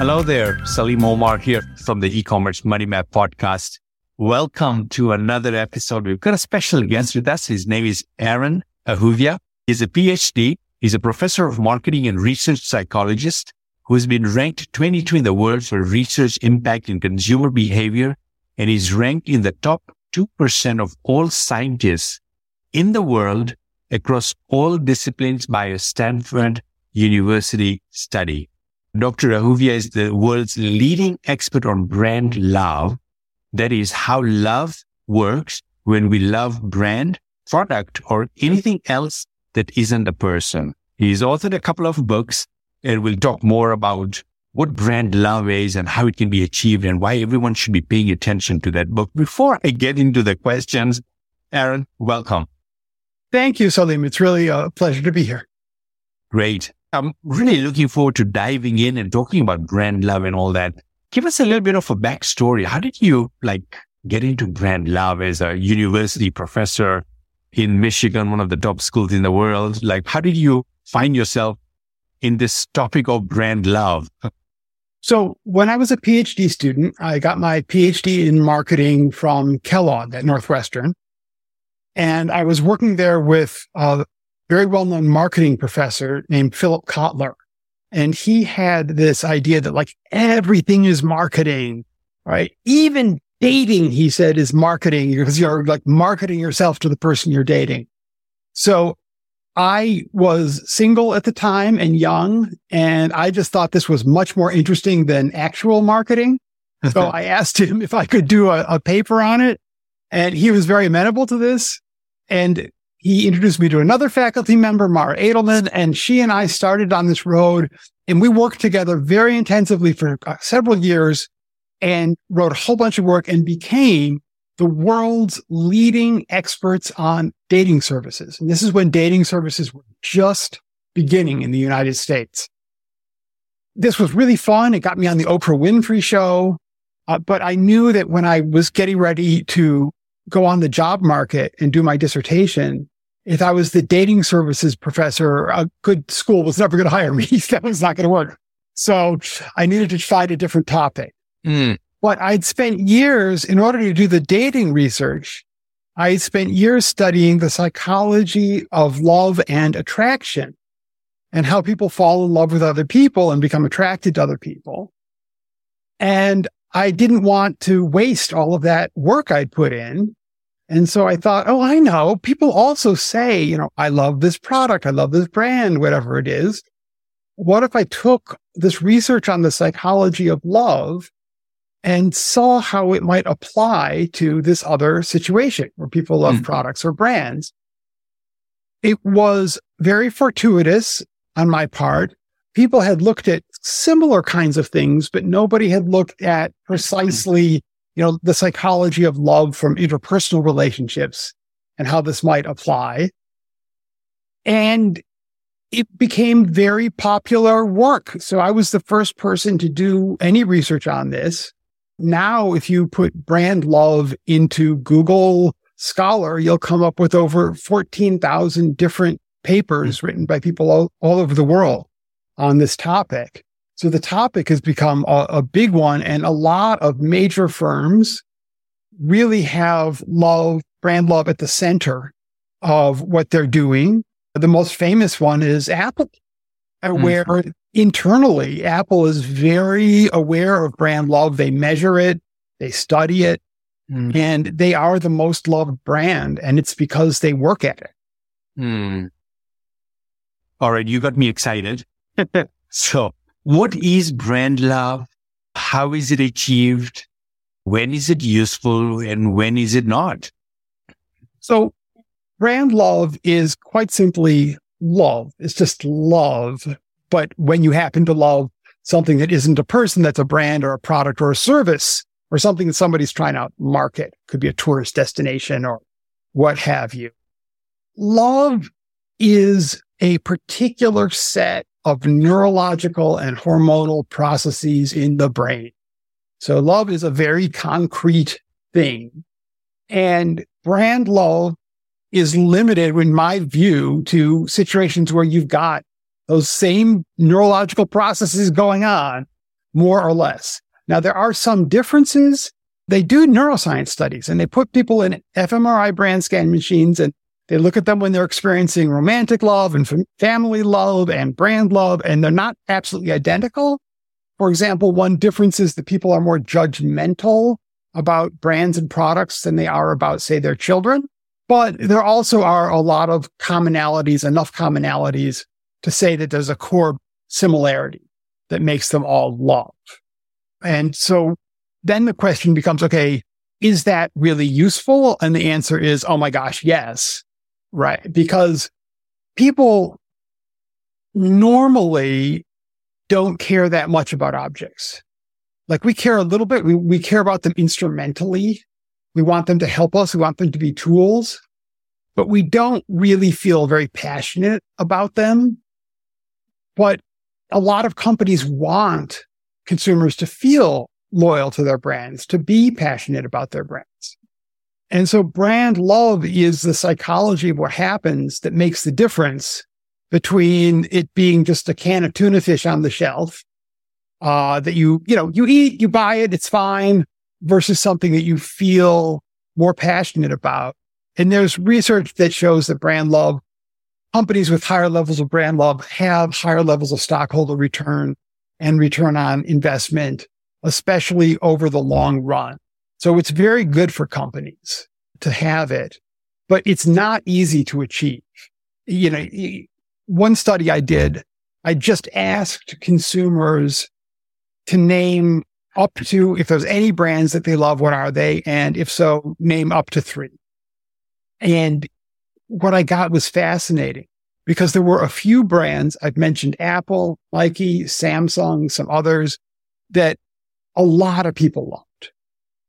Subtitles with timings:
[0.00, 3.80] Hello there, Salim Omar here from the e-commerce money map podcast.
[4.16, 6.06] Welcome to another episode.
[6.06, 7.48] We've got a special guest with us.
[7.48, 9.38] His name is Aaron Ahuvia.
[9.66, 10.56] He's a PhD.
[10.80, 13.52] He's a professor of marketing and research psychologist
[13.84, 18.16] who has been ranked 22 in the world for research impact in consumer behavior
[18.56, 19.82] and is ranked in the top
[20.14, 22.20] 2% of all scientists
[22.72, 23.54] in the world
[23.90, 26.62] across all disciplines by a Stanford
[26.94, 28.48] University study.
[28.98, 29.28] Dr.
[29.30, 32.98] Ahuvia is the world's leading expert on brand love.
[33.52, 40.08] That is how love works when we love brand, product, or anything else that isn't
[40.08, 40.74] a person.
[40.96, 42.46] He's authored a couple of books
[42.82, 44.22] and we'll talk more about
[44.52, 47.80] what brand love is and how it can be achieved and why everyone should be
[47.80, 49.10] paying attention to that book.
[49.14, 51.00] Before I get into the questions,
[51.52, 52.46] Aaron, welcome.
[53.30, 54.04] Thank you, Salim.
[54.04, 55.46] It's really a pleasure to be here.
[56.30, 56.72] Great.
[56.92, 60.74] I'm really looking forward to diving in and talking about brand love and all that.
[61.12, 62.64] Give us a little bit of a backstory.
[62.64, 63.76] How did you like
[64.08, 67.04] get into brand love as a university professor
[67.52, 69.82] in Michigan, one of the top schools in the world?
[69.84, 71.58] Like, how did you find yourself
[72.22, 74.08] in this topic of brand love?
[75.00, 80.14] So when I was a PhD student, I got my PhD in marketing from Kellogg
[80.14, 80.94] at Northwestern.
[81.96, 84.04] And I was working there with a
[84.50, 87.34] very well-known marketing professor named Philip Kotler.
[87.92, 91.84] And he had this idea that like everything is marketing,
[92.26, 92.52] right?
[92.64, 97.44] Even dating, he said, is marketing because you're like marketing yourself to the person you're
[97.44, 97.86] dating.
[98.52, 98.96] So
[99.56, 104.36] I was single at the time and young, and I just thought this was much
[104.36, 106.38] more interesting than actual marketing.
[106.92, 109.60] So I asked him if I could do a, a, paper on it,
[110.10, 111.80] and he was very amenable to this.
[112.28, 116.92] And he introduced me to another faculty member, Mara Adelman, and she and I started
[116.92, 117.70] on this road,
[118.06, 121.28] and we worked together very intensively for uh, several years
[121.80, 124.20] and wrote a whole bunch of work and became
[124.58, 128.38] the world's leading experts on dating services.
[128.38, 130.60] And this is when dating services were just
[130.94, 132.50] beginning in the United States.
[133.74, 134.74] This was really fun.
[134.74, 136.58] It got me on the Oprah Winfrey show.
[137.08, 139.90] Uh, but I knew that when I was getting ready to
[140.30, 142.88] go on the job market and do my dissertation,
[143.24, 147.12] if I was the dating services professor, a good school was never going to hire
[147.12, 147.26] me.
[147.50, 148.38] that was not going to work.
[148.74, 149.18] So
[149.56, 151.14] I needed to find a different topic.
[151.46, 151.78] Mm.
[152.00, 155.44] But I'd spent years in order to do the dating research.
[155.96, 160.56] I spent years studying the psychology of love and attraction
[161.32, 164.92] and how people fall in love with other people and become attracted to other people.
[165.98, 170.16] And I didn't want to waste all of that work I'd put in.
[170.70, 174.38] And so I thought, oh, I know people also say, you know, I love this
[174.38, 174.86] product.
[174.86, 176.62] I love this brand, whatever it is.
[177.36, 181.10] What if I took this research on the psychology of love
[181.82, 186.42] and saw how it might apply to this other situation where people love mm.
[186.44, 187.52] products or brands.
[188.82, 191.02] It was very fortuitous
[191.36, 192.14] on my part.
[192.54, 197.62] People had looked at similar kinds of things, but nobody had looked at precisely,
[197.94, 201.34] you know, the psychology of love from interpersonal relationships
[201.78, 203.10] and how this might apply.
[204.44, 205.02] And
[205.70, 208.16] it became very popular work.
[208.20, 211.52] So I was the first person to do any research on this
[212.00, 218.76] now if you put brand love into Google Scholar, you'll come up with over 14,000
[218.76, 220.06] different papers hmm.
[220.06, 221.86] written by people all, all over the world
[222.36, 223.44] on this topic.
[223.80, 228.22] So the topic has become a, a big one and a lot of major firms
[229.00, 232.12] really have love, brand love at the center
[232.60, 234.04] of what they're doing.
[234.34, 236.10] The most famous one is Apple,
[236.84, 237.02] mm.
[237.02, 237.24] where
[237.72, 241.38] internally, Apple is very aware of brand love.
[241.38, 242.20] They measure it,
[242.58, 243.40] they study it,
[243.90, 244.14] mm.
[244.14, 246.38] and they are the most loved brand.
[246.40, 247.92] And it's because they work at it.
[248.58, 249.08] Mm.
[250.60, 250.86] All right.
[250.86, 251.86] You got me excited.
[252.68, 253.14] so
[253.50, 255.06] what is brand love?
[255.54, 257.06] How is it achieved?
[257.64, 260.30] When is it useful and when is it not?
[261.40, 261.72] So
[262.38, 265.32] brand love is quite simply love.
[265.38, 266.66] It's just love
[267.10, 268.50] but when you happen to love
[268.82, 272.38] something that isn't a person, that's a brand or a product or a service or
[272.38, 275.80] something that somebody's trying to market, could be a tourist destination or
[276.32, 277.10] what have you.
[277.96, 278.70] Love
[279.18, 285.72] is a particular set of neurological and hormonal processes in the brain.
[286.38, 288.40] So love is a very concrete
[288.72, 289.24] thing.
[289.88, 291.54] And brand love
[292.12, 295.84] is limited, in my view, to situations where you've got
[296.28, 299.26] those same neurological processes going on,
[299.74, 300.60] more or less.
[300.86, 302.52] Now, there are some differences.
[302.88, 307.12] They do neuroscience studies and they put people in fMRI brain scan machines and
[307.50, 312.00] they look at them when they're experiencing romantic love and family love and brand love,
[312.04, 313.80] and they're not absolutely identical.
[314.38, 317.56] For example, one difference is that people are more judgmental
[317.92, 321.08] about brands and products than they are about, say, their children.
[321.48, 325.44] But there also are a lot of commonalities, enough commonalities
[325.82, 328.02] to say that there's a core similarity
[328.50, 329.74] that makes them all love.
[330.62, 331.34] And so
[331.82, 333.22] then the question becomes, okay,
[333.60, 335.16] is that really useful?
[335.20, 337.24] And the answer is, oh my gosh, yes.
[337.72, 338.12] Right.
[338.12, 338.70] Because
[339.36, 339.96] people
[341.14, 342.44] normally
[343.08, 345.02] don't care that much about objects.
[345.68, 346.64] Like we care a little bit.
[346.64, 348.62] We, we care about them instrumentally.
[349.14, 350.14] We want them to help us.
[350.14, 351.40] We want them to be tools,
[352.14, 355.58] but we don't really feel very passionate about them.
[356.76, 357.00] But
[357.50, 359.24] a lot of companies want
[359.66, 364.16] consumers to feel loyal to their brands, to be passionate about their brands.
[364.90, 369.64] And so brand love is the psychology of what happens that makes the difference
[370.10, 373.44] between it being just a can of tuna fish on the shelf,
[374.20, 377.04] uh, that you, you know, you eat, you buy it, it's fine
[377.42, 379.22] versus something that you feel
[379.56, 380.74] more passionate about.
[381.16, 383.40] And there's research that shows that brand love
[384.12, 388.16] companies with higher levels of brand love have higher levels of stockholder return
[388.58, 390.26] and return on investment,
[390.64, 392.58] especially over the long run.
[393.00, 394.86] So it's very good for companies
[395.20, 395.96] to have it,
[396.50, 398.22] but it's not easy to achieve.
[398.84, 399.26] You know,
[400.04, 401.24] one study I did,
[401.64, 403.88] I just asked consumers
[404.66, 405.44] to name
[405.76, 408.42] up to, if there's any brands that they love, what are they?
[408.44, 410.38] And if so, name up to three.
[411.40, 411.86] And
[412.48, 414.08] what I got was fascinating
[414.44, 415.96] because there were a few brands.
[416.02, 419.38] I've mentioned Apple, Nike, Samsung, some others
[419.88, 420.18] that
[420.76, 421.84] a lot of people love.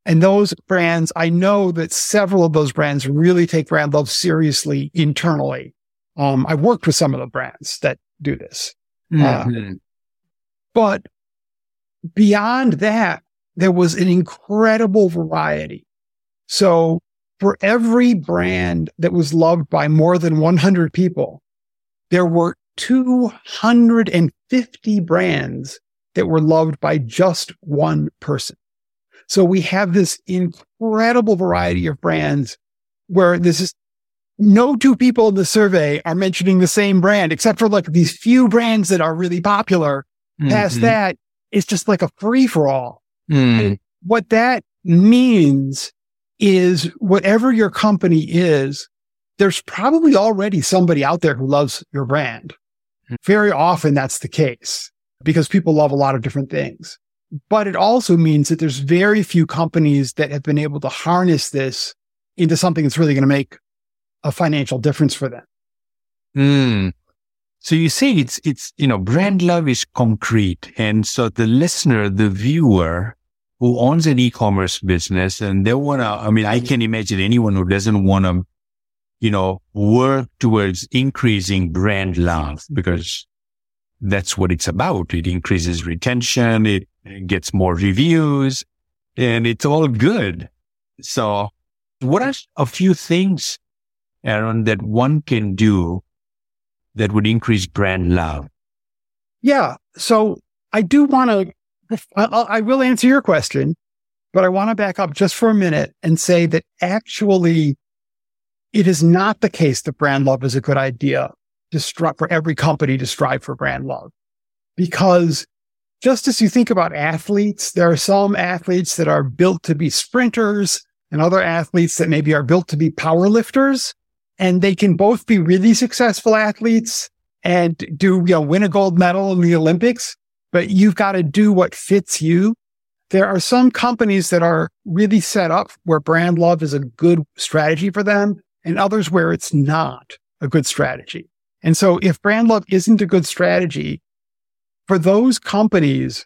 [0.05, 4.89] And those brands, I know that several of those brands really take brand love seriously
[4.93, 5.75] internally.
[6.17, 8.73] Um, I've worked with some of the brands that do this.
[9.13, 9.73] Mm-hmm.
[9.73, 9.75] Uh,
[10.73, 11.05] but
[12.15, 13.23] beyond that,
[13.55, 15.85] there was an incredible variety.
[16.47, 16.99] So
[17.39, 21.41] for every brand that was loved by more than 100 people,
[22.09, 25.79] there were 250 brands
[26.15, 28.57] that were loved by just one person.
[29.31, 32.57] So we have this incredible variety of brands
[33.07, 33.73] where this is
[34.37, 38.11] no two people in the survey are mentioning the same brand, except for like these
[38.11, 40.05] few brands that are really popular.
[40.41, 40.49] Mm-hmm.
[40.49, 41.15] Past that,
[41.49, 43.03] it's just like a free for all.
[43.31, 43.79] Mm.
[44.03, 45.93] What that means
[46.39, 48.89] is whatever your company is,
[49.37, 52.53] there's probably already somebody out there who loves your brand.
[53.09, 53.15] Mm.
[53.23, 54.91] Very often that's the case
[55.23, 56.99] because people love a lot of different things.
[57.49, 61.49] But it also means that there's very few companies that have been able to harness
[61.51, 61.95] this
[62.35, 63.57] into something that's really going to make
[64.23, 65.43] a financial difference for them.
[66.35, 66.93] Mm.
[67.59, 70.73] So you see, it's, it's, you know, brand love is concrete.
[70.77, 73.15] And so the listener, the viewer
[73.59, 77.55] who owns an e-commerce business and they want to, I mean, I can imagine anyone
[77.55, 78.45] who doesn't want to,
[79.19, 83.27] you know, work towards increasing brand love because
[84.01, 85.13] that's what it's about.
[85.13, 86.65] It increases retention.
[86.65, 86.87] It
[87.27, 88.65] gets more reviews
[89.15, 90.49] and it's all good.
[91.01, 91.49] So
[91.99, 93.59] what are a few things,
[94.23, 96.03] Aaron, that one can do
[96.95, 98.47] that would increase brand love?
[99.41, 99.77] Yeah.
[99.95, 100.39] So
[100.73, 103.75] I do want to, I, will answer your question,
[104.33, 107.77] but I want to back up just for a minute and say that actually
[108.73, 111.31] it is not the case that brand love is a good idea
[111.71, 114.11] to strive for every company to strive for brand love
[114.75, 115.45] because
[116.01, 119.89] just as you think about athletes, there are some athletes that are built to be
[119.89, 123.93] sprinters and other athletes that maybe are built to be power lifters.
[124.39, 127.09] And they can both be really successful athletes
[127.43, 130.15] and do, you know, win a gold medal in the Olympics,
[130.51, 132.55] but you've got to do what fits you.
[133.11, 137.21] There are some companies that are really set up where brand love is a good
[137.37, 141.30] strategy for them and others where it's not a good strategy.
[141.63, 144.01] And so if brand love isn't a good strategy,
[144.87, 146.25] for those companies,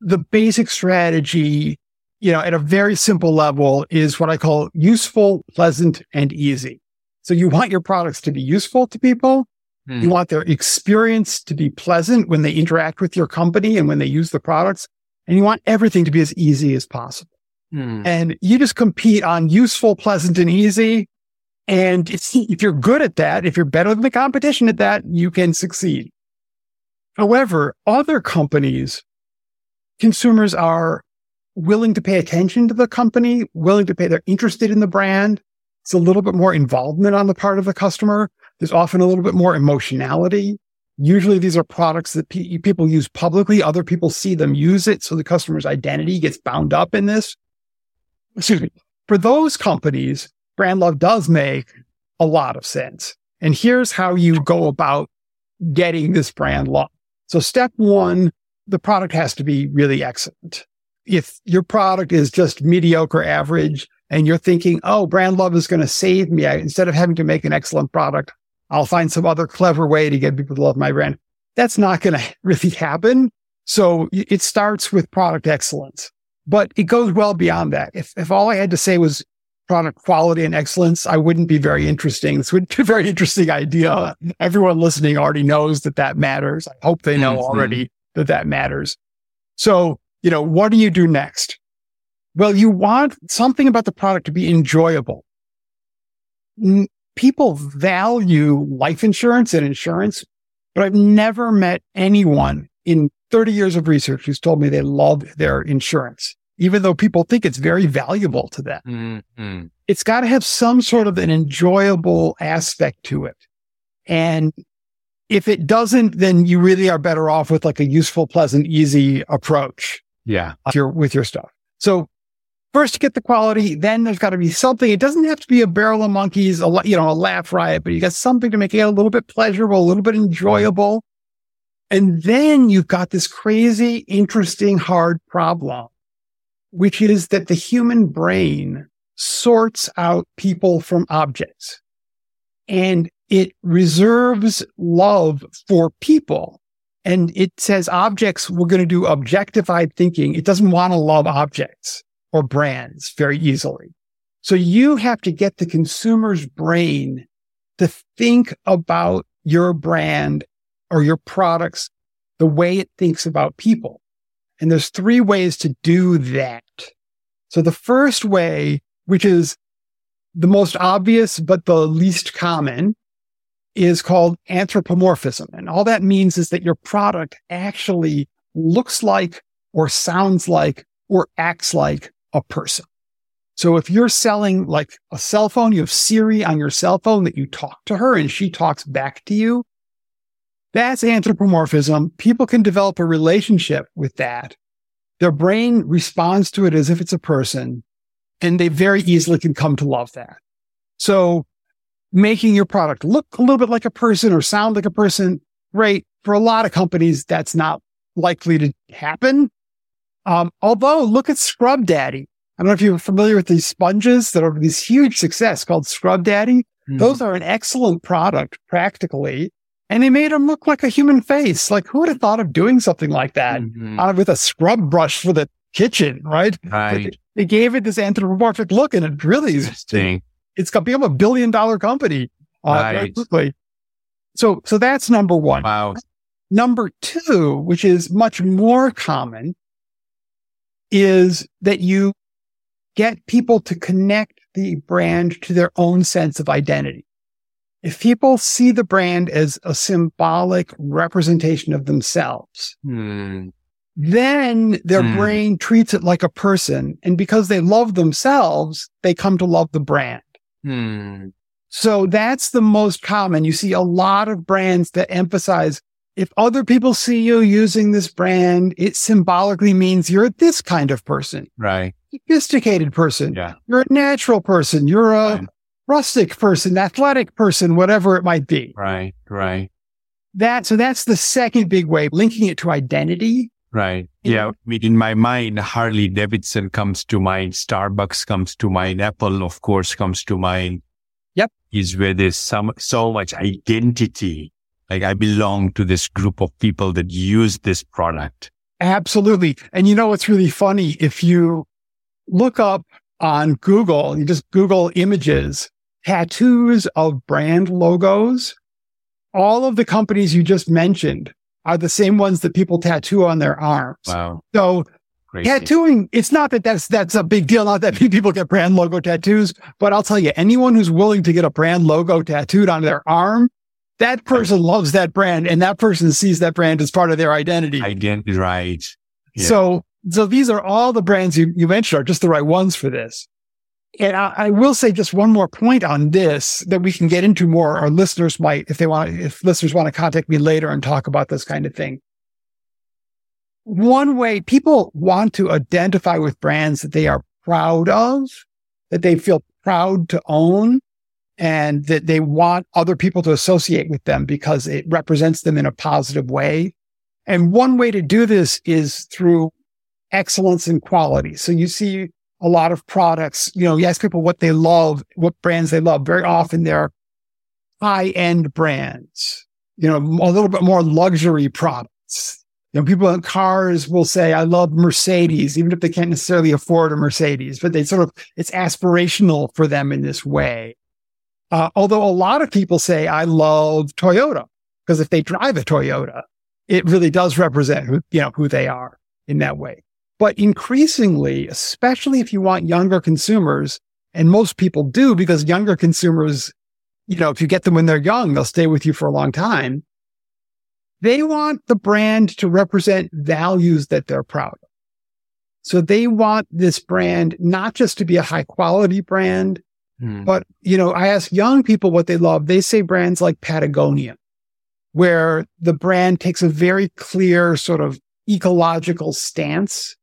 [0.00, 1.78] the basic strategy,
[2.20, 6.80] you know, at a very simple level is what I call useful, pleasant, and easy.
[7.22, 9.46] So you want your products to be useful to people.
[9.88, 10.02] Mm.
[10.02, 13.98] You want their experience to be pleasant when they interact with your company and when
[13.98, 14.88] they use the products.
[15.26, 17.30] And you want everything to be as easy as possible.
[17.72, 18.06] Mm.
[18.06, 21.06] And you just compete on useful, pleasant, and easy.
[21.68, 25.30] And if you're good at that, if you're better than the competition at that, you
[25.30, 26.10] can succeed.
[27.14, 29.02] However, other companies
[29.98, 31.02] consumers are
[31.54, 35.42] willing to pay attention to the company, willing to pay, they're interested in the brand.
[35.82, 38.30] It's a little bit more involvement on the part of the customer.
[38.60, 40.58] There's often a little bit more emotionality.
[40.98, 43.62] Usually these are products that pe- people use publicly.
[43.62, 45.02] Other people see them use it.
[45.02, 47.36] So the customer's identity gets bound up in this.
[48.36, 48.70] Excuse me.
[49.06, 51.72] For those companies, brand love does make
[52.20, 53.14] a lot of sense.
[53.40, 55.08] And here's how you go about
[55.72, 56.90] getting this brand love.
[57.28, 58.32] So step one,
[58.66, 60.66] the product has to be really excellent.
[61.06, 65.80] If your product is just mediocre average and you're thinking, oh, brand love is going
[65.80, 68.32] to save me, I, instead of having to make an excellent product,
[68.68, 71.18] I'll find some other clever way to get people to love my brand.
[71.56, 73.30] That's not going to really happen.
[73.64, 76.10] So it starts with product excellence,
[76.46, 77.90] but it goes well beyond that.
[77.94, 79.24] If, if all I had to say was
[79.68, 82.38] product quality and excellence, I wouldn't be very interesting.
[82.38, 84.16] This would be a very interesting idea.
[84.40, 86.66] Everyone listening already knows that that matters.
[86.66, 87.42] I hope they know mm-hmm.
[87.42, 88.96] already that that matters.
[89.56, 91.58] So, you know, what do you do next?
[92.34, 95.24] Well, you want something about the product to be enjoyable.
[97.16, 100.24] People value life insurance and insurance,
[100.74, 105.36] but I've never met anyone in 30 years of research who's told me they love
[105.36, 108.82] their insurance even though people think it's very valuable to them.
[108.86, 109.66] Mm-hmm.
[109.86, 113.36] It's got to have some sort of an enjoyable aspect to it.
[114.06, 114.52] And
[115.28, 119.22] if it doesn't, then you really are better off with like a useful, pleasant, easy
[119.28, 120.02] approach.
[120.24, 120.54] Yeah.
[120.66, 121.50] With your, with your stuff.
[121.78, 122.08] So
[122.74, 124.90] first get the quality, then there's got to be something.
[124.90, 127.84] It doesn't have to be a barrel of monkeys, a, you know, a laugh riot,
[127.84, 131.02] but you got something to make it a little bit pleasurable, a little bit enjoyable.
[131.90, 135.88] And then you've got this crazy, interesting, hard problem
[136.70, 141.80] which is that the human brain sorts out people from objects
[142.68, 146.60] and it reserves love for people.
[147.04, 150.34] And it says objects, we're going to do objectified thinking.
[150.34, 153.94] It doesn't want to love objects or brands very easily.
[154.42, 157.26] So you have to get the consumer's brain
[157.78, 160.44] to think about your brand
[160.90, 161.90] or your products
[162.38, 164.00] the way it thinks about people.
[164.60, 166.64] And there's three ways to do that.
[167.48, 169.56] So the first way, which is
[170.34, 172.94] the most obvious, but the least common
[173.74, 175.48] is called anthropomorphism.
[175.52, 181.28] And all that means is that your product actually looks like or sounds like or
[181.38, 182.84] acts like a person.
[183.56, 187.24] So if you're selling like a cell phone, you have Siri on your cell phone
[187.24, 189.64] that you talk to her and she talks back to you.
[190.78, 192.10] That's anthropomorphism.
[192.18, 194.54] People can develop a relationship with that.
[195.18, 197.82] Their brain responds to it as if it's a person
[198.40, 200.36] and they very easily can come to love that.
[200.96, 201.46] So
[202.12, 205.40] making your product look a little bit like a person or sound like a person,
[205.72, 206.06] right?
[206.22, 207.82] For a lot of companies, that's not
[208.14, 209.50] likely to happen.
[210.26, 212.28] Um, although look at Scrub Daddy.
[212.56, 215.88] I don't know if you're familiar with these sponges that are these huge success called
[215.88, 216.58] Scrub Daddy.
[216.58, 216.98] Mm-hmm.
[216.98, 219.50] Those are an excellent product practically
[219.90, 221.70] and they made him look like a human face.
[221.70, 223.98] Like who would have thought of doing something like that mm-hmm.
[223.98, 226.58] uh, with a scrub brush for the kitchen, right?
[226.64, 227.18] Right.
[227.34, 230.22] They, gave it this anthropomorphic look, and it really interesting.
[230.56, 232.30] It's become a billion dollar company
[232.64, 232.92] uh, right.
[232.92, 233.54] very quickly.
[234.36, 235.62] So, so that's number one.
[235.62, 235.94] Wow.
[236.50, 239.54] Number two, which is much more common,
[240.90, 242.12] is that you
[242.96, 247.04] get people to connect the brand to their own sense of identity.
[247.82, 253.48] If people see the brand as a symbolic representation of themselves, hmm.
[253.96, 255.16] then their hmm.
[255.16, 256.98] brain treats it like a person.
[257.02, 260.22] And because they love themselves, they come to love the brand.
[260.64, 261.28] Hmm.
[261.68, 263.44] So that's the most common.
[263.44, 265.80] You see a lot of brands that emphasize
[266.18, 271.04] if other people see you using this brand, it symbolically means you're this kind of
[271.04, 271.46] person.
[271.56, 271.94] Right.
[272.10, 273.34] Sophisticated person.
[273.34, 273.54] Yeah.
[273.68, 274.88] You're a natural person.
[274.88, 275.46] You're a
[275.88, 278.72] rustic person, athletic person, whatever it might be.
[278.76, 279.70] Right, right.
[280.34, 283.50] That, so that's the second big way, linking it to identity.
[283.72, 284.08] Right.
[284.22, 284.48] Yeah.
[284.48, 287.54] I mean, in my mind, Harley Davidson comes to mind.
[287.54, 289.00] Starbucks comes to mind.
[289.00, 290.82] Apple, of course, comes to mind.
[291.34, 291.50] Yep.
[291.72, 294.52] Is where there's some, so much identity.
[294.88, 298.50] Like I belong to this group of people that use this product.
[298.80, 299.56] Absolutely.
[299.72, 300.92] And you know, what's really funny?
[301.00, 301.66] If you
[302.26, 302.86] look up
[303.20, 305.70] on Google, you just Google images
[306.08, 308.54] tattoos of brand logos.
[309.34, 311.34] All of the companies you just mentioned
[311.66, 313.98] are the same ones that people tattoo on their arms.
[314.06, 314.40] Wow.
[314.54, 314.84] So
[315.26, 315.50] Crazy.
[315.50, 317.66] tattooing, it's not that that's, that's a big deal.
[317.66, 321.32] Not that people get brand logo tattoos, but I'll tell you, anyone who's willing to
[321.34, 323.50] get a brand logo tattooed on their arm,
[323.98, 327.34] that person loves that brand and that person sees that brand as part of their
[327.34, 327.82] identity.
[327.82, 328.82] Identity, right.
[329.36, 329.44] Yeah.
[329.44, 332.74] So So these are all the brands you, you mentioned are just the right ones
[332.76, 333.28] for this.
[334.00, 337.24] And I, I, will say just one more point on this that we can get
[337.24, 337.76] into more.
[337.78, 341.06] Our listeners might, if they want, if listeners want to contact me later and talk
[341.06, 342.00] about this kind of thing.
[343.64, 348.30] One way people want to identify with brands that they are proud of,
[348.90, 350.80] that they feel proud to own,
[351.36, 355.66] and that they want other people to associate with them because it represents them in
[355.66, 356.74] a positive way.
[357.26, 359.50] And one way to do this is through
[360.12, 361.36] excellence and quality.
[361.36, 362.08] So you see
[362.40, 365.80] a lot of products, you know, you ask people what they love, what brands they
[365.80, 366.06] love.
[366.06, 366.92] Very often they're
[367.80, 372.44] high end brands, you know, a little bit more luxury products.
[372.72, 376.52] You know, people in cars will say, I love Mercedes, even if they can't necessarily
[376.52, 380.76] afford a Mercedes, but they sort of, it's aspirational for them in this way.
[381.50, 384.44] Uh, although a lot of people say, I love Toyota,
[384.86, 386.22] because if they drive a Toyota,
[386.68, 389.82] it really does represent who, you know, who they are in that way.
[390.18, 393.78] But increasingly, especially if you want younger consumers,
[394.14, 396.52] and most people do because younger consumers,
[397.06, 399.12] you know, if you get them when they're young, they'll stay with you for a
[399.12, 399.84] long time.
[401.00, 404.68] They want the brand to represent values that they're proud of.
[405.62, 409.60] So they want this brand not just to be a high quality brand,
[410.00, 410.24] hmm.
[410.24, 412.46] but, you know, I ask young people what they love.
[412.46, 414.16] They say brands like Patagonia,
[414.92, 419.94] where the brand takes a very clear sort of ecological stance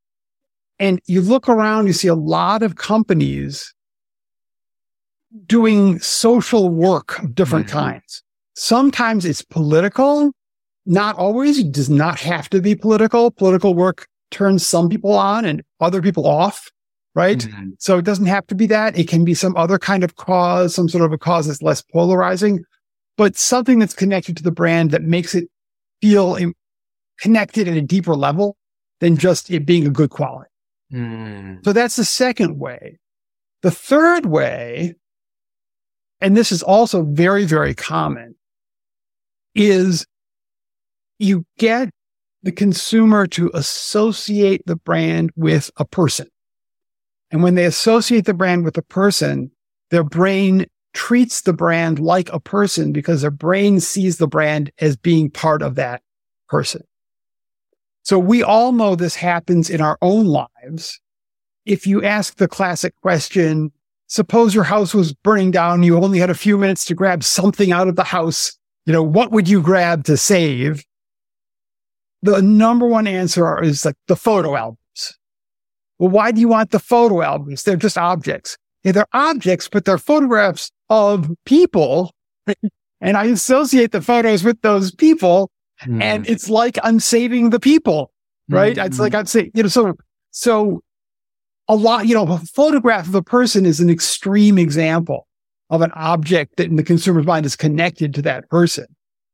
[0.80, 3.74] and you look around, you see a lot of companies
[5.46, 7.80] doing social work of different mm-hmm.
[7.80, 8.24] kinds.
[8.56, 10.32] Sometimes it's political,
[10.86, 11.60] not always.
[11.60, 13.32] It does not have to be political.
[13.32, 16.70] Political work turns some people on and other people off,
[17.16, 17.40] right?
[17.40, 17.72] Mm-hmm.
[17.80, 18.98] So it doesn't have to be that.
[18.98, 21.82] It can be some other kind of cause, some sort of a cause that's less
[21.82, 22.64] polarizing,
[23.18, 25.50] but something that's connected to the brand that makes it
[26.02, 26.38] feel
[27.20, 28.58] connected at a deeper level
[29.00, 30.50] than just it being a good quality.
[30.94, 31.64] Mm.
[31.64, 33.00] So that's the second way.
[33.62, 34.96] The third way,
[36.22, 38.36] and this is also very, very common,
[39.56, 40.06] is
[41.18, 41.90] you get
[42.44, 46.28] the consumer to associate the brand with a person.
[47.32, 49.52] And when they associate the brand with a person,
[49.90, 54.96] their brain treats the brand like a person because their brain sees the brand as
[54.96, 56.02] being part of that
[56.48, 56.84] person.
[58.06, 61.02] So we all know this happens in our own lives.
[61.66, 63.72] If you ask the classic question,
[64.06, 67.72] suppose your house was burning down, you only had a few minutes to grab something
[67.72, 68.56] out of the house.
[68.86, 70.86] You know, what would you grab to save?
[72.22, 74.78] The number one answer is like the photo albums.
[75.98, 77.64] Well, why do you want the photo albums?
[77.64, 78.56] They're just objects.
[78.84, 82.14] Yeah, they're objects, but they're photographs of people.
[83.02, 85.50] and I associate the photos with those people.
[85.84, 86.02] Mm.
[86.02, 88.12] And it's like I'm saving the people,
[88.50, 88.76] right?
[88.76, 88.86] Mm.
[88.86, 89.94] It's like I'm saying, you know, so,
[90.32, 90.82] so
[91.68, 95.28] a lot, you know, a photograph of a person is an extreme example
[95.70, 98.86] of an object that in the consumer's mind is connected to that person.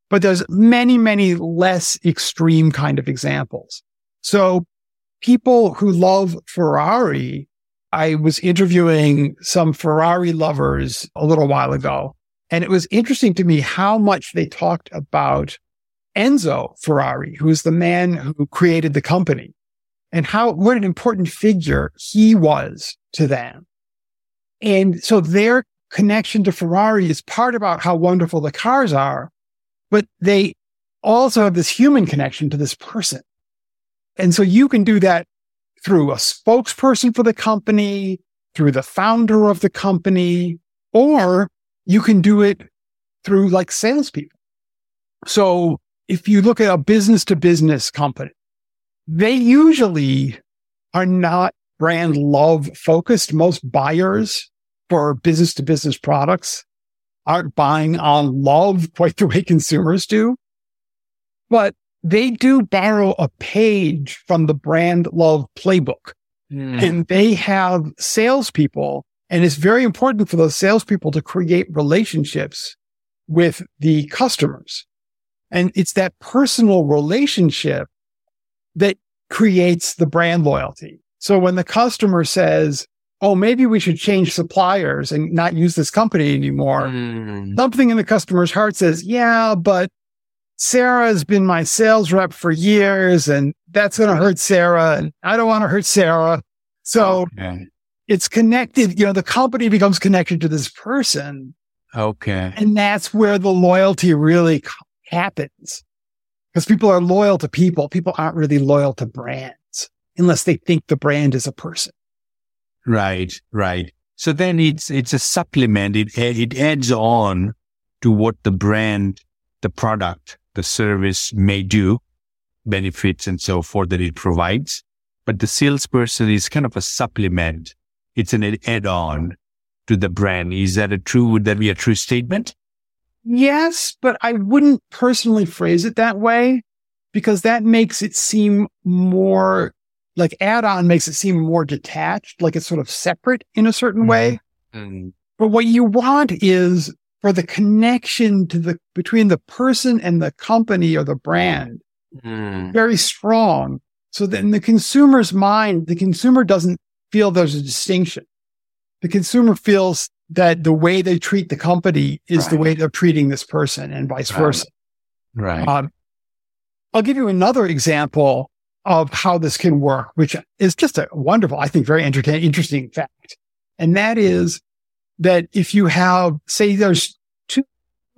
[0.09, 3.81] But there's many, many less extreme kind of examples.
[4.21, 4.65] So
[5.21, 7.47] people who love Ferrari,
[7.91, 12.15] I was interviewing some Ferrari lovers a little while ago,
[12.49, 15.57] and it was interesting to me how much they talked about
[16.15, 19.53] Enzo Ferrari, who is the man who created the company
[20.11, 23.65] and how, what an important figure he was to them.
[24.61, 29.29] And so their connection to Ferrari is part about how wonderful the cars are,
[29.89, 30.53] but they
[31.03, 33.21] also have this human connection to this person.
[34.17, 35.25] And so you can do that
[35.83, 38.19] through a spokesperson for the company,
[38.53, 40.59] through the founder of the company,
[40.93, 41.49] or
[41.85, 42.61] you can do it
[43.23, 44.37] through like salespeople.
[45.25, 48.31] So if you look at a business to business company,
[49.07, 50.39] they usually
[50.93, 53.33] are not brand love focused.
[53.33, 54.49] Most buyers
[54.89, 56.65] for business to business products
[57.25, 60.35] aren't buying on love quite the way consumers do,
[61.49, 66.13] but they do borrow a page from the brand love playbook
[66.51, 66.81] mm.
[66.81, 69.05] and they have salespeople.
[69.29, 72.75] And it's very important for those salespeople to create relationships
[73.27, 74.85] with the customers.
[75.51, 77.87] And it's that personal relationship
[78.75, 78.97] that
[79.29, 81.01] creates the brand loyalty.
[81.19, 82.87] So when the customer says,
[83.23, 86.87] Oh, maybe we should change suppliers and not use this company anymore.
[86.87, 87.55] Mm.
[87.55, 89.91] Something in the customer's heart says, yeah, but
[90.57, 94.97] Sarah has been my sales rep for years and that's going to hurt Sarah.
[94.97, 96.41] And I don't want to hurt Sarah.
[96.81, 97.67] So okay.
[98.07, 98.99] it's connected.
[98.99, 101.53] You know, the company becomes connected to this person.
[101.95, 102.53] Okay.
[102.55, 104.63] And that's where the loyalty really
[105.11, 105.83] happens
[106.53, 107.89] because people are loyal to people.
[107.89, 109.89] People aren't really loyal to brands.
[110.17, 111.93] unless they think the brand is a person.
[112.85, 113.91] Right, right.
[114.15, 115.95] So then it's it's a supplement.
[115.95, 117.53] It it adds on
[118.01, 119.21] to what the brand,
[119.61, 121.99] the product, the service may do,
[122.65, 124.83] benefits and so forth that it provides.
[125.25, 127.75] But the salesperson is kind of a supplement.
[128.15, 129.37] It's an add-on
[129.87, 130.53] to the brand.
[130.53, 131.27] Is that a true?
[131.29, 132.55] Would that be a true statement?
[133.23, 136.63] Yes, but I wouldn't personally phrase it that way
[137.13, 139.73] because that makes it seem more
[140.17, 143.73] like add on makes it seem more detached, like it's sort of separate in a
[143.73, 144.39] certain way.
[144.73, 145.09] Mm-hmm.
[145.37, 150.31] But what you want is for the connection to the between the person and the
[150.33, 151.81] company or the brand
[152.23, 152.73] mm.
[152.73, 153.79] very strong.
[154.11, 156.79] So that in the consumer's mind, the consumer doesn't
[157.13, 158.25] feel there's a distinction.
[159.01, 162.49] The consumer feels that the way they treat the company is right.
[162.51, 164.39] the way they're treating this person and vice right.
[164.39, 164.67] versa.
[165.35, 165.67] Right.
[165.67, 165.91] Um,
[166.93, 168.49] I'll give you another example
[168.85, 172.89] of how this can work, which is just a wonderful, I think, very entertaining, interesting
[172.89, 173.37] fact.
[173.77, 174.61] And that is
[175.19, 177.17] that if you have, say, there's
[177.47, 177.63] two,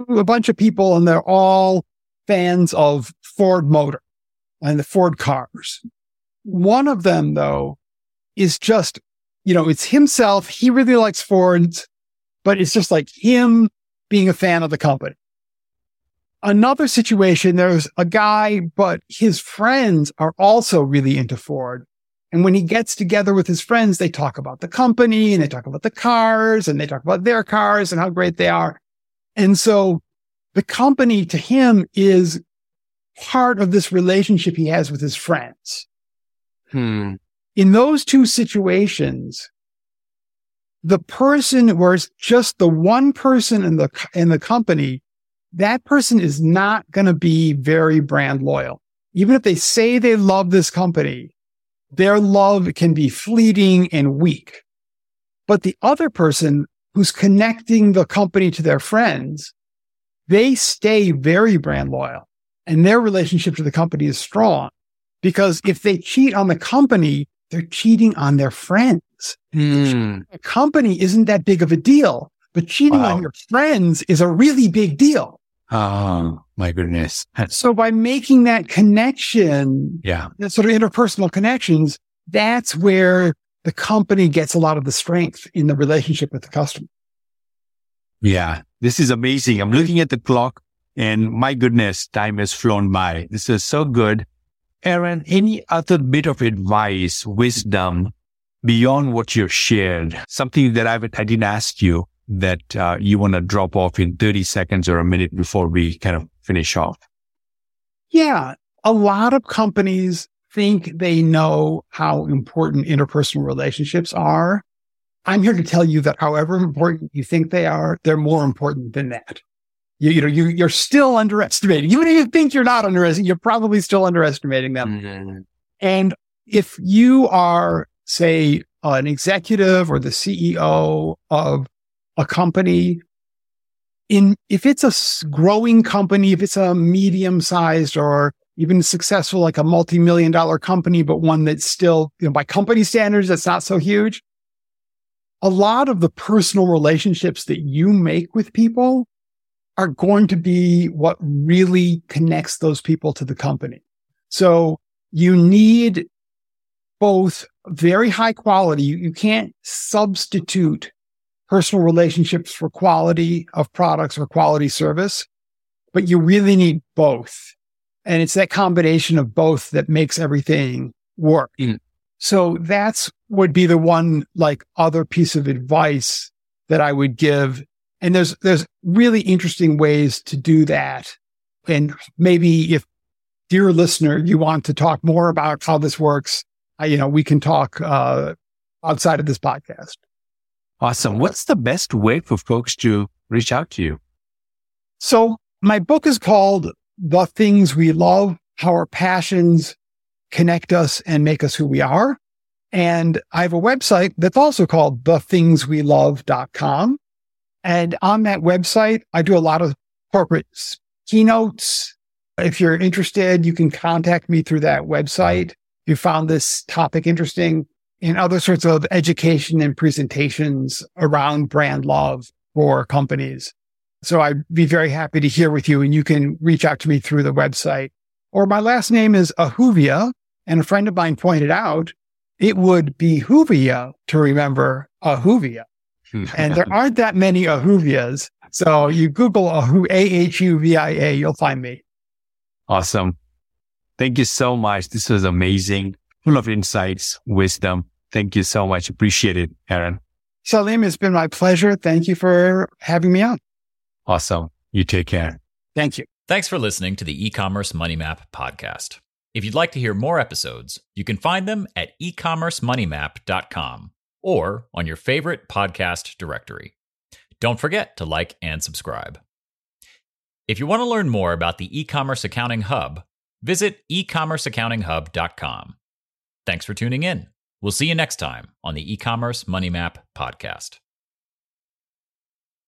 [0.08, 1.84] a bunch of people and they're all
[2.28, 4.02] fans of Ford Motor
[4.62, 5.82] and the Ford cars.
[6.43, 7.78] One of them, though,
[8.36, 8.99] is just,
[9.43, 10.47] you know, it's himself.
[10.47, 11.88] He really likes Fords,
[12.44, 13.70] but it's just like him
[14.10, 15.16] being a fan of the company.
[16.42, 21.86] Another situation, there's a guy, but his friends are also really into Ford.
[22.34, 25.48] And when he gets together with his friends, they talk about the company and they
[25.48, 28.82] talk about the cars and they talk about their cars and how great they are.
[29.36, 30.02] And so
[30.54, 32.42] the company to him is
[33.22, 35.88] part of this relationship he has with his friends.
[36.72, 37.14] Hmm.
[37.56, 39.50] In those two situations,
[40.84, 45.02] the person where it's just the one person in the, in the company
[45.54, 48.82] that person is not going to be very brand loyal.
[49.13, 51.30] Even if they say they love this company,
[51.91, 54.63] their love can be fleeting and weak.
[55.48, 56.65] But the other person
[56.96, 59.54] who's connecting the company to their friends,
[60.28, 62.28] they stay very brand loyal
[62.65, 64.69] and their relationship to the company is strong
[65.22, 69.02] because if they cheat on the company, they're cheating on their friends.
[69.54, 70.26] Mm.
[70.32, 73.16] A company isn't that big of a deal, but cheating wow.
[73.16, 75.40] on your friends is a really big deal.
[75.72, 77.26] Oh my goodness.
[77.50, 83.34] So by making that connection, yeah, that sort of interpersonal connections, that's where
[83.64, 86.88] the company gets a lot of the strength in the relationship with the customer.
[88.22, 89.62] Yeah, this is amazing.
[89.62, 90.62] I'm looking at the clock
[90.96, 93.28] and my goodness, time has flown by.
[93.32, 94.26] This is so good.
[94.84, 98.14] Aaron, any other bit of advice, wisdom
[98.63, 100.19] beyond what you've shared?
[100.28, 104.15] Something that I've, I didn't ask you that uh, you want to drop off in
[104.15, 106.97] 30 seconds or a minute before we kind of finish off?
[108.10, 108.56] Yeah.
[108.84, 114.63] A lot of companies think they know how important interpersonal relationships are.
[115.26, 118.93] I'm here to tell you that however important you think they are, they're more important
[118.93, 119.41] than that.
[119.99, 121.91] You, you know, you, you're still underestimating.
[121.91, 125.02] Even if you think you're not underestimating, you're probably still underestimating them.
[125.02, 125.38] Mm-hmm.
[125.80, 126.13] And
[126.45, 131.68] if you are, say, an executive or the CEO of
[132.18, 133.02] a company
[134.10, 139.58] in, if it's a growing company, if it's a medium sized or even successful, like
[139.58, 143.63] a multi-million dollar company, but one that's still, you know, by company standards, that's not
[143.63, 144.22] so huge.
[145.42, 149.08] A lot of the personal relationships that you make with people
[149.78, 153.82] are going to be what really connects those people to the company.
[154.30, 154.78] So
[155.12, 156.08] you need
[157.04, 158.82] both very high quality.
[158.82, 160.89] You, you can't substitute
[161.50, 165.28] personal relationships for quality of products or quality service,
[165.92, 167.56] but you really need both.
[168.06, 171.52] And it's that combination of both that makes everything work.
[171.60, 171.80] Mm.
[172.20, 176.32] So that's would be the one like other piece of advice
[176.70, 177.62] that I would give.
[178.00, 181.18] And there's, there's really interesting ways to do that.
[181.68, 182.86] And maybe if
[183.50, 186.46] dear listener, you want to talk more about how this works,
[186.84, 188.36] I, you know, we can talk, uh,
[188.84, 189.96] outside of this podcast.
[190.82, 191.17] Awesome.
[191.17, 194.00] What's the best way for folks to reach out to you?
[195.00, 199.78] So my book is called The Things We Love, How Our Passions
[200.32, 202.17] Connect Us and Make Us Who We Are.
[202.74, 206.98] And I have a website that's also called thethingswelove.com.
[207.63, 209.74] And on that website, I do a lot of
[210.12, 210.48] corporate
[211.08, 211.96] keynotes.
[212.38, 215.54] If you're interested, you can contact me through that website.
[215.86, 217.67] You found this topic interesting,
[218.04, 223.54] and other sorts of education and presentations around brand love for companies.
[224.04, 226.89] So I'd be very happy to hear with you and you can reach out to
[226.89, 227.91] me through the website.
[228.34, 230.12] Or my last name is Ahuvia,
[230.46, 231.93] And a friend of mine pointed out
[232.39, 235.63] it would behoove you to remember Ahuvia.
[236.12, 236.26] Hmm.
[236.36, 238.30] and there aren't that many Ahuvias.
[238.52, 241.84] So you Google Ahu, A-H-U-V-I-A, you'll find me.
[242.67, 243.17] Awesome.
[243.98, 244.90] Thank you so much.
[244.90, 247.86] This was amazing, full of insights, wisdom.
[248.12, 248.90] Thank you so much.
[248.90, 250.00] Appreciate it, Aaron.
[250.44, 251.76] Salim, it's been my pleasure.
[251.76, 253.38] Thank you for having me on.
[254.06, 254.50] Awesome.
[254.72, 255.40] You take care.
[255.76, 256.06] Thank you.
[256.28, 259.00] Thanks for listening to the e-commerce money map podcast.
[259.34, 264.86] If you'd like to hear more episodes, you can find them at ecommercemoneymap.com or on
[264.86, 266.76] your favorite podcast directory.
[267.40, 269.20] Don't forget to like and subscribe.
[270.48, 273.04] If you want to learn more about the e-commerce accounting hub,
[273.44, 275.76] visit ecommerceaccountinghub.com.
[276.46, 277.28] Thanks for tuning in.
[277.62, 280.80] We'll see you next time on the e-commerce money map podcast.